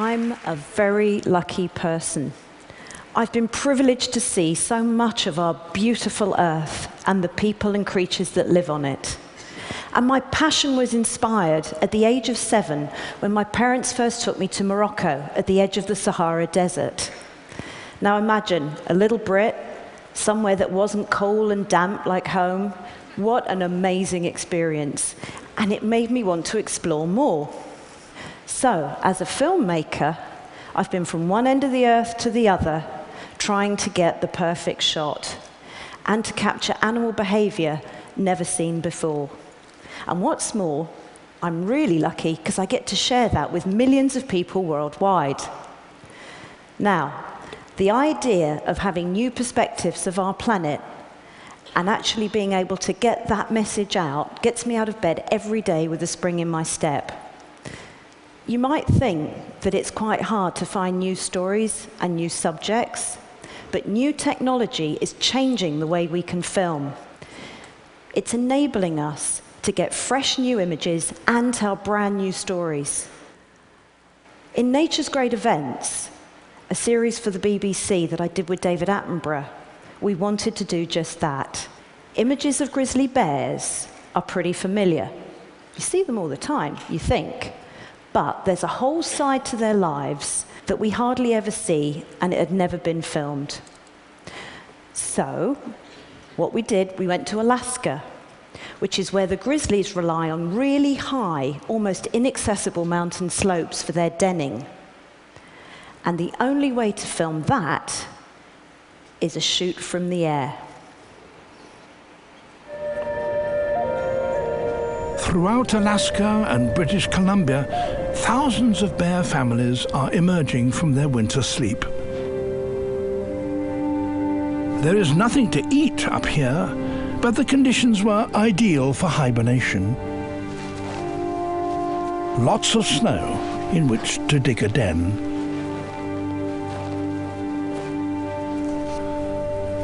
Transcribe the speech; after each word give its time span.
I'm 0.00 0.32
a 0.46 0.56
very 0.56 1.20
lucky 1.26 1.68
person. 1.68 2.32
I've 3.14 3.32
been 3.32 3.48
privileged 3.48 4.14
to 4.14 4.20
see 4.20 4.54
so 4.54 4.82
much 4.82 5.26
of 5.26 5.38
our 5.38 5.60
beautiful 5.74 6.34
earth 6.38 6.88
and 7.06 7.22
the 7.22 7.28
people 7.28 7.74
and 7.74 7.86
creatures 7.86 8.30
that 8.30 8.48
live 8.48 8.70
on 8.70 8.86
it. 8.86 9.18
And 9.92 10.06
my 10.06 10.20
passion 10.20 10.74
was 10.74 10.94
inspired 10.94 11.66
at 11.82 11.90
the 11.90 12.06
age 12.06 12.30
of 12.30 12.38
seven 12.38 12.86
when 13.18 13.30
my 13.32 13.44
parents 13.44 13.92
first 13.92 14.22
took 14.22 14.38
me 14.38 14.48
to 14.48 14.64
Morocco 14.64 15.28
at 15.34 15.46
the 15.46 15.60
edge 15.60 15.76
of 15.76 15.86
the 15.86 15.94
Sahara 15.94 16.46
Desert. 16.46 17.12
Now 18.00 18.16
imagine 18.16 18.72
a 18.86 18.94
little 18.94 19.18
Brit, 19.18 19.54
somewhere 20.14 20.56
that 20.56 20.72
wasn't 20.72 21.10
cool 21.10 21.50
and 21.50 21.68
damp 21.68 22.06
like 22.06 22.26
home. 22.26 22.70
What 23.16 23.46
an 23.50 23.60
amazing 23.60 24.24
experience. 24.24 25.14
And 25.58 25.74
it 25.74 25.82
made 25.82 26.10
me 26.10 26.22
want 26.22 26.46
to 26.46 26.58
explore 26.58 27.06
more. 27.06 27.52
So, 28.46 28.96
as 29.02 29.20
a 29.20 29.24
filmmaker, 29.24 30.18
I've 30.74 30.90
been 30.90 31.04
from 31.04 31.28
one 31.28 31.46
end 31.46 31.64
of 31.64 31.72
the 31.72 31.86
earth 31.86 32.18
to 32.18 32.30
the 32.30 32.48
other, 32.48 32.84
trying 33.38 33.76
to 33.78 33.90
get 33.90 34.20
the 34.20 34.28
perfect 34.28 34.82
shot 34.82 35.36
and 36.06 36.24
to 36.24 36.32
capture 36.32 36.74
animal 36.82 37.12
behavior 37.12 37.80
never 38.16 38.44
seen 38.44 38.80
before. 38.80 39.30
And 40.06 40.22
what's 40.22 40.54
more, 40.54 40.88
I'm 41.42 41.66
really 41.66 41.98
lucky 41.98 42.34
because 42.34 42.58
I 42.58 42.66
get 42.66 42.86
to 42.88 42.96
share 42.96 43.28
that 43.30 43.52
with 43.52 43.66
millions 43.66 44.16
of 44.16 44.28
people 44.28 44.62
worldwide. 44.62 45.40
Now, 46.78 47.24
the 47.76 47.90
idea 47.90 48.62
of 48.66 48.78
having 48.78 49.12
new 49.12 49.30
perspectives 49.30 50.06
of 50.06 50.18
our 50.18 50.34
planet 50.34 50.80
and 51.74 51.88
actually 51.88 52.28
being 52.28 52.52
able 52.52 52.76
to 52.78 52.92
get 52.92 53.28
that 53.28 53.50
message 53.50 53.96
out 53.96 54.42
gets 54.42 54.66
me 54.66 54.76
out 54.76 54.88
of 54.88 55.00
bed 55.00 55.26
every 55.30 55.62
day 55.62 55.88
with 55.88 56.02
a 56.02 56.06
spring 56.06 56.40
in 56.40 56.48
my 56.48 56.62
step. 56.62 57.29
You 58.50 58.58
might 58.58 58.88
think 58.88 59.60
that 59.60 59.74
it's 59.74 59.92
quite 59.92 60.22
hard 60.22 60.56
to 60.56 60.66
find 60.66 60.98
new 60.98 61.14
stories 61.14 61.86
and 62.00 62.16
new 62.16 62.28
subjects, 62.28 63.16
but 63.70 63.86
new 63.86 64.12
technology 64.12 64.98
is 65.00 65.12
changing 65.20 65.78
the 65.78 65.86
way 65.86 66.08
we 66.08 66.20
can 66.20 66.42
film. 66.42 66.94
It's 68.12 68.34
enabling 68.34 68.98
us 68.98 69.40
to 69.62 69.70
get 69.70 69.94
fresh 69.94 70.36
new 70.36 70.58
images 70.58 71.14
and 71.28 71.54
tell 71.54 71.76
brand 71.76 72.18
new 72.18 72.32
stories. 72.32 73.08
In 74.56 74.72
Nature's 74.72 75.08
Great 75.08 75.32
Events, 75.32 76.10
a 76.70 76.74
series 76.74 77.20
for 77.20 77.30
the 77.30 77.38
BBC 77.38 78.10
that 78.10 78.20
I 78.20 78.26
did 78.26 78.48
with 78.48 78.60
David 78.60 78.88
Attenborough, 78.88 79.46
we 80.00 80.16
wanted 80.16 80.56
to 80.56 80.64
do 80.64 80.86
just 80.86 81.20
that. 81.20 81.68
Images 82.16 82.60
of 82.60 82.72
grizzly 82.72 83.06
bears 83.06 83.86
are 84.16 84.22
pretty 84.22 84.52
familiar. 84.52 85.08
You 85.76 85.82
see 85.82 86.02
them 86.02 86.18
all 86.18 86.26
the 86.26 86.36
time, 86.36 86.78
you 86.88 86.98
think. 86.98 87.52
But 88.12 88.44
there's 88.44 88.64
a 88.64 88.78
whole 88.78 89.02
side 89.02 89.44
to 89.46 89.56
their 89.56 89.74
lives 89.74 90.44
that 90.66 90.78
we 90.78 90.90
hardly 90.90 91.34
ever 91.34 91.50
see, 91.50 92.04
and 92.20 92.32
it 92.32 92.38
had 92.38 92.52
never 92.52 92.78
been 92.78 93.02
filmed. 93.02 93.60
So, 94.92 95.56
what 96.36 96.52
we 96.52 96.62
did, 96.62 96.98
we 96.98 97.06
went 97.06 97.26
to 97.28 97.40
Alaska 97.40 98.02
which 98.80 98.98
is 98.98 99.12
where 99.12 99.26
the 99.26 99.36
grizzlies 99.36 99.94
rely 99.94 100.30
on 100.30 100.56
really 100.56 100.94
high, 100.94 101.60
almost 101.68 102.06
inaccessible 102.08 102.84
mountain 102.84 103.30
slopes 103.30 103.82
for 103.82 103.92
their 103.92 104.10
denning. 104.10 104.66
And 106.04 106.18
the 106.18 106.32
only 106.40 106.72
way 106.72 106.92
to 106.92 107.06
film 107.06 107.42
that 107.42 108.06
is 109.20 109.36
a 109.36 109.40
shoot 109.40 109.76
from 109.76 110.08
the 110.08 110.24
air. 110.24 110.56
Throughout 115.18 115.74
Alaska 115.74 116.46
and 116.48 116.74
British 116.74 117.06
Columbia, 117.06 117.98
thousands 118.20 118.82
of 118.82 118.98
bear 118.98 119.24
families 119.24 119.86
are 119.86 120.12
emerging 120.12 120.70
from 120.70 120.94
their 120.94 121.08
winter 121.08 121.42
sleep. 121.42 121.80
There 124.82 124.96
is 124.96 125.14
nothing 125.16 125.50
to 125.52 125.66
eat 125.70 126.06
up 126.06 126.26
here, 126.26 126.66
but 127.22 127.34
the 127.34 127.44
conditions 127.46 128.02
were 128.02 128.28
ideal 128.34 128.92
for 128.92 129.08
hibernation. 129.08 129.96
Lots 132.44 132.74
of 132.76 132.84
snow 132.84 133.38
in 133.72 133.88
which 133.88 134.16
to 134.28 134.38
dig 134.38 134.62
a 134.62 134.68
den. 134.68 135.28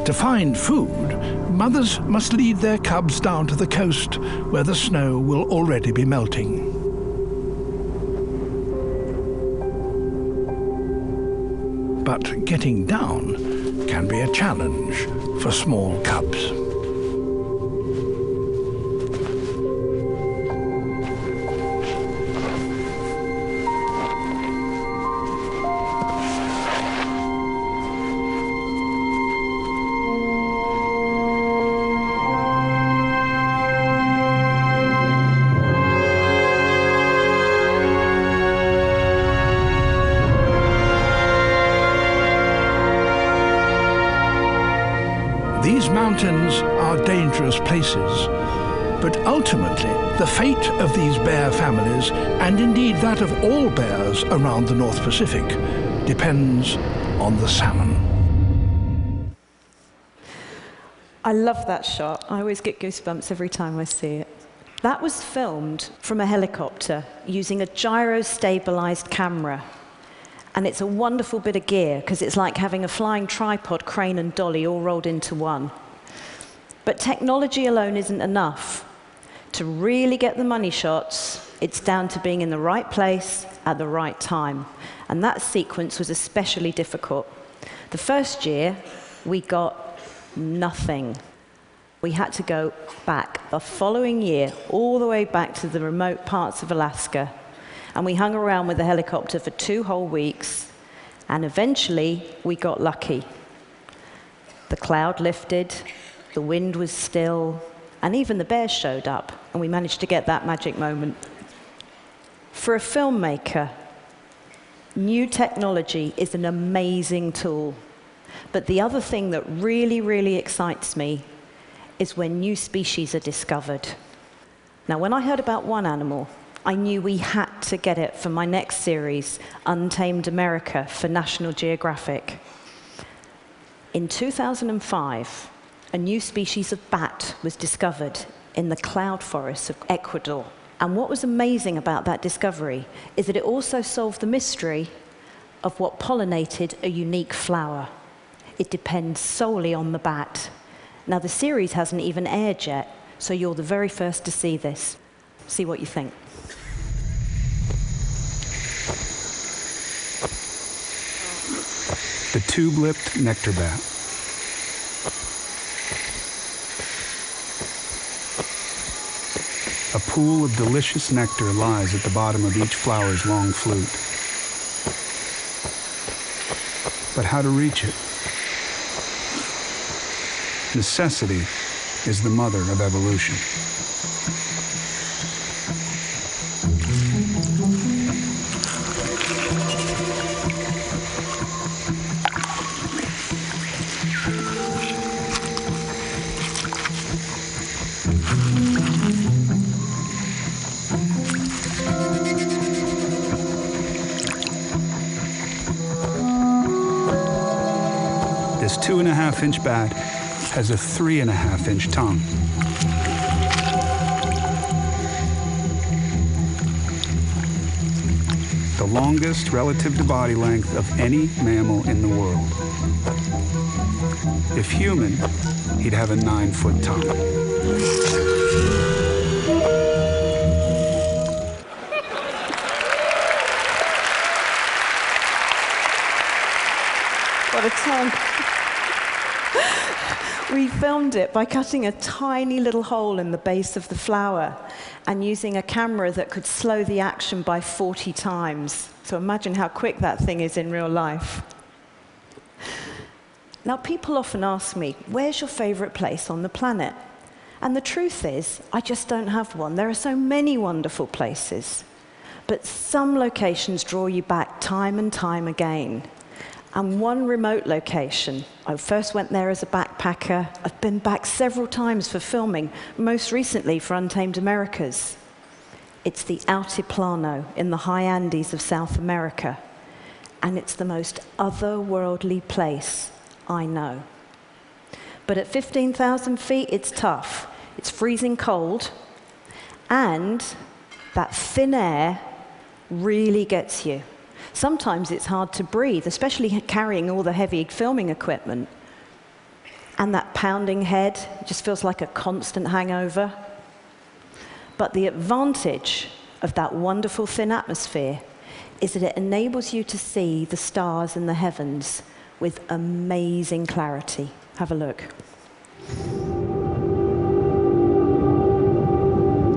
To 0.05 0.13
find 0.13 0.55
food, 0.55 1.49
mothers 1.49 1.99
must 2.01 2.33
lead 2.33 2.57
their 2.57 2.77
cubs 2.77 3.19
down 3.19 3.47
to 3.47 3.55
the 3.55 3.67
coast 3.67 4.19
where 4.51 4.63
the 4.63 4.75
snow 4.75 5.17
will 5.17 5.51
already 5.51 5.91
be 5.91 6.05
melting. 6.05 6.76
But 12.19 12.45
getting 12.45 12.87
down 12.87 13.35
can 13.87 14.07
be 14.07 14.21
a 14.21 14.31
challenge 14.31 15.05
for 15.43 15.51
small 15.51 16.01
cubs. 16.01 16.66
These 45.67 45.89
mountains 45.89 46.61
are 46.61 46.95
dangerous 47.03 47.59
places, 47.59 48.27
but 49.01 49.17
ultimately 49.25 49.91
the 50.17 50.25
fate 50.25 50.69
of 50.79 50.95
these 50.95 51.17
bear 51.17 51.51
families, 51.51 52.09
and 52.39 52.57
indeed 52.61 52.95
that 53.01 53.19
of 53.19 53.43
all 53.43 53.69
bears 53.71 54.23
around 54.23 54.69
the 54.69 54.75
North 54.75 55.03
Pacific, 55.03 55.45
depends 56.05 56.77
on 57.19 57.35
the 57.41 57.49
salmon. 57.49 59.35
I 61.25 61.33
love 61.33 61.67
that 61.67 61.83
shot. 61.83 62.23
I 62.29 62.39
always 62.39 62.61
get 62.61 62.79
goosebumps 62.79 63.29
every 63.29 63.49
time 63.49 63.77
I 63.77 63.83
see 63.83 64.21
it. 64.23 64.47
That 64.83 65.01
was 65.01 65.21
filmed 65.21 65.89
from 65.99 66.21
a 66.21 66.25
helicopter 66.25 67.03
using 67.25 67.61
a 67.61 67.65
gyro-stabilized 67.65 69.09
camera 69.09 69.61
and 70.57 70.65
it's 70.65 70.81
a 70.81 70.87
wonderful 70.87 71.39
bit 71.39 71.55
of 71.55 71.67
gear 71.67 71.99
because 71.99 72.23
it's 72.23 72.35
like 72.35 72.57
having 72.57 72.83
a 72.83 72.87
flying 72.87 73.27
tripod, 73.27 73.85
crane, 73.85 74.17
and 74.17 74.33
dolly 74.33 74.65
all 74.65 74.81
rolled 74.81 75.05
into 75.05 75.35
one. 75.35 75.69
But 76.83 76.97
technology 76.97 77.67
alone 77.67 77.95
isn't 77.95 78.21
enough. 78.21 78.83
To 79.51 79.65
really 79.65 80.17
get 80.17 80.35
the 80.35 80.43
money 80.43 80.71
shots, 80.71 81.47
it's 81.61 81.79
down 81.79 82.07
to 82.07 82.19
being 82.21 82.41
in 82.41 82.49
the 82.49 82.57
right 82.57 82.89
place 82.89 83.45
at 83.67 83.77
the 83.77 83.87
right 83.87 84.19
time. 84.19 84.65
And 85.09 85.23
that 85.23 85.43
sequence 85.43 85.99
was 85.99 86.09
especially 86.09 86.71
difficult. 86.71 87.31
The 87.91 87.99
first 87.99 88.43
year, 88.47 88.75
we 89.25 89.41
got 89.41 89.99
nothing. 90.35 91.17
We 92.01 92.13
had 92.13 92.33
to 92.33 92.41
go 92.41 92.73
back 93.05 93.47
the 93.51 93.59
following 93.59 94.23
year, 94.23 94.51
all 94.69 94.97
the 94.97 95.05
way 95.05 95.23
back 95.23 95.53
to 95.55 95.67
the 95.67 95.81
remote 95.81 96.25
parts 96.25 96.63
of 96.63 96.71
Alaska, 96.71 97.31
and 97.97 98.05
we 98.05 98.13
hung 98.13 98.35
around 98.35 98.67
with 98.67 98.77
the 98.77 98.85
helicopter 98.85 99.39
for 99.39 99.49
two 99.49 99.81
whole 99.81 100.07
weeks, 100.07 100.71
and 101.27 101.43
eventually 101.43 102.23
we 102.43 102.55
got 102.55 102.79
lucky. 102.79 103.23
The 104.69 104.77
cloud 104.77 105.19
lifted, 105.19 105.73
the 106.35 106.41
wind 106.41 106.75
was 106.75 106.91
still, 106.91 107.59
and 108.03 108.15
even 108.15 108.37
the 108.37 108.45
bears 108.45 108.69
showed 108.69 109.07
up, 109.07 109.31
and 109.51 109.59
we 109.59 109.67
managed 109.67 109.99
to 110.01 110.05
get 110.05 110.27
that 110.27 110.45
magic 110.45 110.77
moment. 110.77 111.17
For 112.51 112.75
a 112.75 112.79
filmmaker, 112.79 113.71
new 114.95 115.25
technology 115.25 116.13
is 116.17 116.35
an 116.35 116.45
amazing 116.45 117.31
tool. 117.31 117.73
But 118.51 118.67
the 118.67 118.79
other 118.79 119.01
thing 119.01 119.31
that 119.31 119.43
really, 119.49 120.01
really 120.01 120.35
excites 120.35 120.95
me 120.95 121.23
is 121.97 122.15
when 122.15 122.41
new 122.41 122.55
species 122.55 123.15
are 123.15 123.19
discovered. 123.19 123.87
Now, 124.87 124.99
when 124.99 125.13
I 125.13 125.21
heard 125.21 125.39
about 125.39 125.65
one 125.65 125.87
animal, 125.87 126.27
I 126.67 126.75
knew 126.75 127.01
we 127.01 127.15
had 127.15 127.61
to 127.61 127.77
get 127.77 127.97
it 127.97 128.13
for 128.17 128.27
my 128.27 128.45
next 128.45 128.79
series, 128.79 129.39
Untamed 129.65 130.27
America, 130.27 130.85
for 130.89 131.07
National 131.07 131.53
Geographic. 131.53 132.41
In 133.93 134.09
2005, 134.09 135.49
a 135.93 135.97
new 135.97 136.19
species 136.19 136.73
of 136.73 136.91
bat 136.91 137.35
was 137.41 137.55
discovered 137.55 138.19
in 138.53 138.67
the 138.67 138.75
cloud 138.75 139.23
forests 139.23 139.69
of 139.69 139.77
Ecuador. 139.87 140.45
And 140.81 140.97
what 140.97 141.09
was 141.09 141.23
amazing 141.23 141.77
about 141.77 142.03
that 142.03 142.21
discovery 142.21 142.85
is 143.15 143.27
that 143.27 143.37
it 143.37 143.43
also 143.43 143.81
solved 143.81 144.19
the 144.19 144.27
mystery 144.27 144.89
of 145.63 145.79
what 145.79 146.01
pollinated 146.01 146.73
a 146.83 146.89
unique 146.89 147.31
flower. 147.31 147.87
It 148.59 148.69
depends 148.69 149.21
solely 149.21 149.73
on 149.73 149.93
the 149.93 149.99
bat. 149.99 150.49
Now, 151.07 151.19
the 151.19 151.29
series 151.29 151.71
hasn't 151.71 152.01
even 152.01 152.27
aired 152.27 152.65
yet, 152.65 152.93
so 153.19 153.33
you're 153.33 153.55
the 153.55 153.63
very 153.63 153.87
first 153.87 154.25
to 154.25 154.31
see 154.31 154.57
this. 154.57 154.97
See 155.47 155.63
what 155.63 155.79
you 155.79 155.85
think. 155.85 156.11
The 162.33 162.39
tube-lipped 162.41 163.19
nectar 163.19 163.53
bat. 163.53 163.79
A 169.95 169.99
pool 170.11 170.43
of 170.43 170.55
delicious 170.57 171.11
nectar 171.11 171.51
lies 171.53 171.95
at 171.95 172.01
the 172.01 172.09
bottom 172.09 172.43
of 172.43 172.57
each 172.57 172.75
flower's 172.75 173.25
long 173.25 173.51
flute. 173.51 173.89
But 177.15 177.25
how 177.25 177.41
to 177.41 177.49
reach 177.49 177.83
it? 177.83 177.95
Necessity 180.75 181.47
is 182.07 182.21
the 182.21 182.29
mother 182.29 182.59
of 182.59 182.81
evolution. 182.81 183.56
Two 208.81 208.99
and 208.99 209.07
a 209.09 209.13
half 209.13 209.43
inch 209.43 209.61
bat 209.65 209.91
has 210.53 210.69
a 210.71 210.77
three 210.77 211.19
and 211.19 211.29
a 211.29 211.33
half 211.33 211.67
inch 211.67 211.89
tongue. 211.89 212.19
The 218.77 218.85
longest 218.85 219.51
relative 219.51 219.97
to 219.97 220.05
body 220.05 220.35
length 220.35 220.73
of 220.77 220.89
any 220.97 221.29
mammal 221.43 221.85
in 221.89 222.01
the 222.01 222.07
world. 222.07 222.47
If 224.57 224.71
human, 224.71 225.17
he'd 225.79 225.93
have 225.93 226.11
a 226.11 226.15
nine 226.15 226.53
foot 226.53 226.81
tongue. 226.81 227.01
What 237.51 237.65
a 237.65 237.69
tongue. 237.69 238.11
we 240.53 240.67
filmed 240.67 241.15
it 241.15 241.33
by 241.33 241.45
cutting 241.45 241.85
a 241.85 241.91
tiny 241.93 242.59
little 242.59 242.83
hole 242.83 243.19
in 243.19 243.31
the 243.31 243.37
base 243.37 243.77
of 243.77 243.87
the 243.89 243.97
flower 243.97 244.55
and 245.05 245.23
using 245.23 245.57
a 245.57 245.61
camera 245.61 246.11
that 246.11 246.29
could 246.29 246.45
slow 246.45 246.83
the 246.83 246.99
action 246.99 247.41
by 247.41 247.61
40 247.61 248.13
times. 248.13 248.89
So 249.03 249.17
imagine 249.17 249.55
how 249.55 249.67
quick 249.67 249.99
that 249.99 250.19
thing 250.19 250.41
is 250.41 250.57
in 250.57 250.71
real 250.71 250.89
life. 250.89 251.41
Now, 253.63 253.75
people 253.77 254.17
often 254.17 254.43
ask 254.43 254.77
me, 254.77 254.95
where's 255.07 255.41
your 255.41 255.49
favorite 255.49 255.93
place 255.93 256.29
on 256.29 256.41
the 256.41 256.49
planet? 256.49 256.93
And 257.61 257.75
the 257.75 257.81
truth 257.81 258.23
is, 258.23 258.61
I 258.71 258.81
just 258.81 259.07
don't 259.07 259.27
have 259.27 259.55
one. 259.55 259.75
There 259.75 259.89
are 259.89 259.93
so 259.93 260.15
many 260.15 260.57
wonderful 260.57 261.07
places. 261.07 261.83
But 262.47 262.65
some 262.65 263.17
locations 263.19 263.83
draw 263.83 264.07
you 264.07 264.23
back 264.23 264.61
time 264.61 264.99
and 264.99 265.11
time 265.11 265.47
again. 265.49 266.03
And 266.77 267.01
one 267.01 267.25
remote 267.25 267.65
location, 267.65 268.45
I 268.67 268.77
first 268.77 269.15
went 269.15 269.31
there 269.31 269.49
as 269.49 269.63
a 269.63 269.65
backpacker. 269.65 270.47
I've 270.63 270.79
been 270.79 270.99
back 270.99 271.25
several 271.25 271.65
times 271.65 272.07
for 272.07 272.19
filming, 272.19 272.71
most 272.99 273.31
recently 273.31 273.79
for 273.79 273.95
Untamed 273.95 274.37
Americas. 274.37 275.17
It's 276.05 276.21
the 276.21 276.37
Altiplano 276.47 277.45
in 277.55 277.71
the 277.71 277.77
high 277.77 278.03
Andes 278.03 278.53
of 278.53 278.61
South 278.61 278.95
America. 278.95 279.57
And 280.43 280.55
it's 280.55 280.75
the 280.75 280.85
most 280.85 281.19
otherworldly 281.39 282.47
place 282.47 283.09
I 283.47 283.65
know. 283.65 284.03
But 285.25 285.39
at 285.39 285.47
15,000 285.47 286.39
feet, 286.39 286.69
it's 286.71 286.91
tough. 286.91 287.47
It's 287.79 287.89
freezing 287.89 288.37
cold, 288.37 288.91
and 289.89 290.45
that 291.15 291.35
thin 291.35 291.73
air 291.73 292.21
really 292.91 293.45
gets 293.45 293.83
you. 293.83 294.03
Sometimes 294.57 295.11
it's 295.11 295.27
hard 295.27 295.53
to 295.53 295.63
breathe, 295.63 296.07
especially 296.07 296.49
carrying 296.61 297.11
all 297.11 297.21
the 297.21 297.31
heavy 297.31 297.63
filming 297.65 298.09
equipment. 298.09 298.67
And 299.99 300.15
that 300.15 300.33
pounding 300.33 300.81
head 300.81 301.19
just 301.45 301.63
feels 301.63 301.83
like 301.83 302.01
a 302.01 302.07
constant 302.07 302.69
hangover. 302.69 303.31
But 304.79 304.95
the 304.95 305.05
advantage 305.05 306.07
of 306.41 306.55
that 306.55 306.73
wonderful 306.73 307.27
thin 307.27 307.51
atmosphere 307.51 308.21
is 308.81 308.93
that 308.93 309.03
it 309.03 309.15
enables 309.15 309.73
you 309.73 309.83
to 309.83 309.97
see 309.99 310.45
the 310.45 310.57
stars 310.57 311.15
in 311.15 311.27
the 311.27 311.35
heavens 311.35 312.01
with 312.39 312.59
amazing 312.67 313.67
clarity. 313.67 314.31
Have 314.55 314.71
a 314.71 314.75
look. 314.75 315.03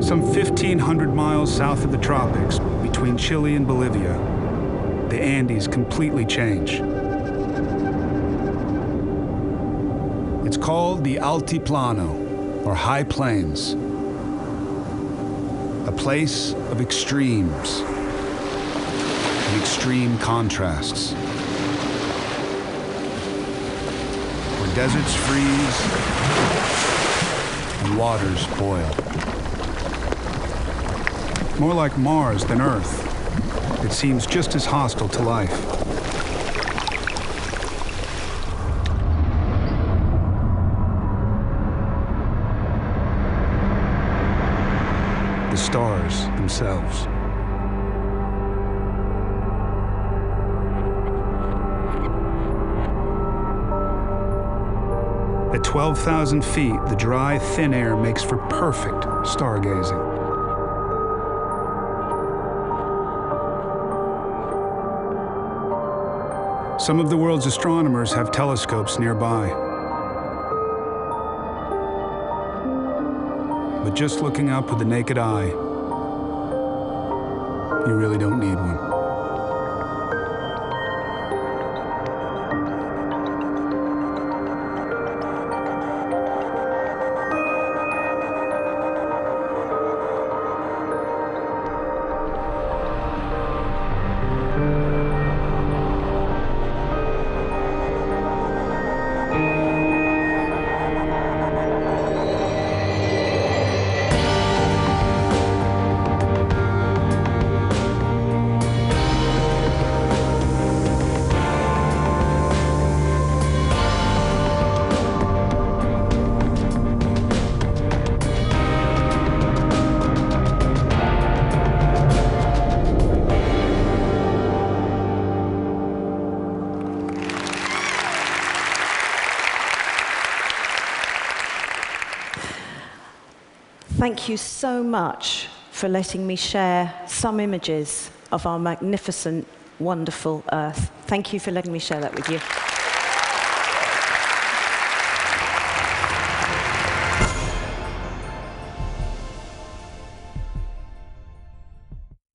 Some 0.03 0.21
1,500 0.21 1.15
miles 1.15 1.57
south 1.57 1.85
of 1.85 1.91
the 1.91 1.99
tropics, 1.99 2.59
between 2.83 3.17
Chile 3.17 3.55
and 3.55 3.67
Bolivia, 3.67 4.30
the 5.11 5.21
Andes 5.21 5.67
completely 5.67 6.25
change. 6.25 6.75
It's 10.47 10.57
called 10.57 11.03
the 11.03 11.17
Altiplano, 11.17 12.65
or 12.65 12.77
High 12.77 13.03
Plains, 13.03 13.73
a 15.89 15.93
place 15.93 16.53
of 16.71 16.81
extremes 16.81 17.81
and 17.81 19.61
extreme 19.61 20.17
contrasts, 20.19 21.13
where 24.61 24.75
deserts 24.77 25.15
freeze 25.17 25.81
and 27.85 27.99
waters 27.99 28.47
boil. 28.59 28.95
More 31.59 31.75
like 31.75 31.99
Mars 31.99 32.45
than 32.45 32.61
Earth. 32.61 33.10
It 33.83 33.93
seems 33.93 34.27
just 34.27 34.55
as 34.55 34.67
hostile 34.67 35.09
to 35.09 35.23
life. 35.23 35.51
The 45.51 45.57
stars 45.57 46.25
themselves. 46.37 47.07
At 55.55 55.65
12,000 55.65 56.45
feet, 56.45 56.75
the 56.89 56.97
dry, 56.97 57.39
thin 57.39 57.75
air 57.75 57.97
makes 57.97 58.23
for 58.23 58.37
perfect 58.49 59.05
stargazing. 59.27 60.10
Some 66.81 66.99
of 66.99 67.11
the 67.11 67.17
world's 67.17 67.45
astronomers 67.45 68.11
have 68.15 68.33
telescopes 68.33 68.99
nearby. 68.99 69.51
But 73.85 73.95
just 73.95 74.23
looking 74.23 74.49
up 74.49 74.71
with 74.71 74.79
the 74.79 74.87
naked 74.87 75.19
eye, 75.19 75.49
you 77.87 77.95
really 77.95 78.17
don't 78.17 78.41
need 78.41 78.55
one. 78.55 78.90
Thank 134.01 134.31
you 134.31 134.39
so 134.39 134.83
much 134.83 135.47
for 135.73 135.87
letting 135.87 136.27
me 136.27 136.35
share 136.35 136.91
some 137.07 137.39
images 137.39 138.11
of 138.33 138.47
our 138.47 138.59
magnificent, 138.59 139.47
wonderful 139.79 140.43
Earth. 140.51 140.91
Thank 141.03 141.35
you 141.35 141.39
for 141.39 141.51
letting 141.51 141.71
me 141.71 141.81
share 141.81 142.01
that 142.01 142.15
with 142.15 142.31
you. 142.31 142.60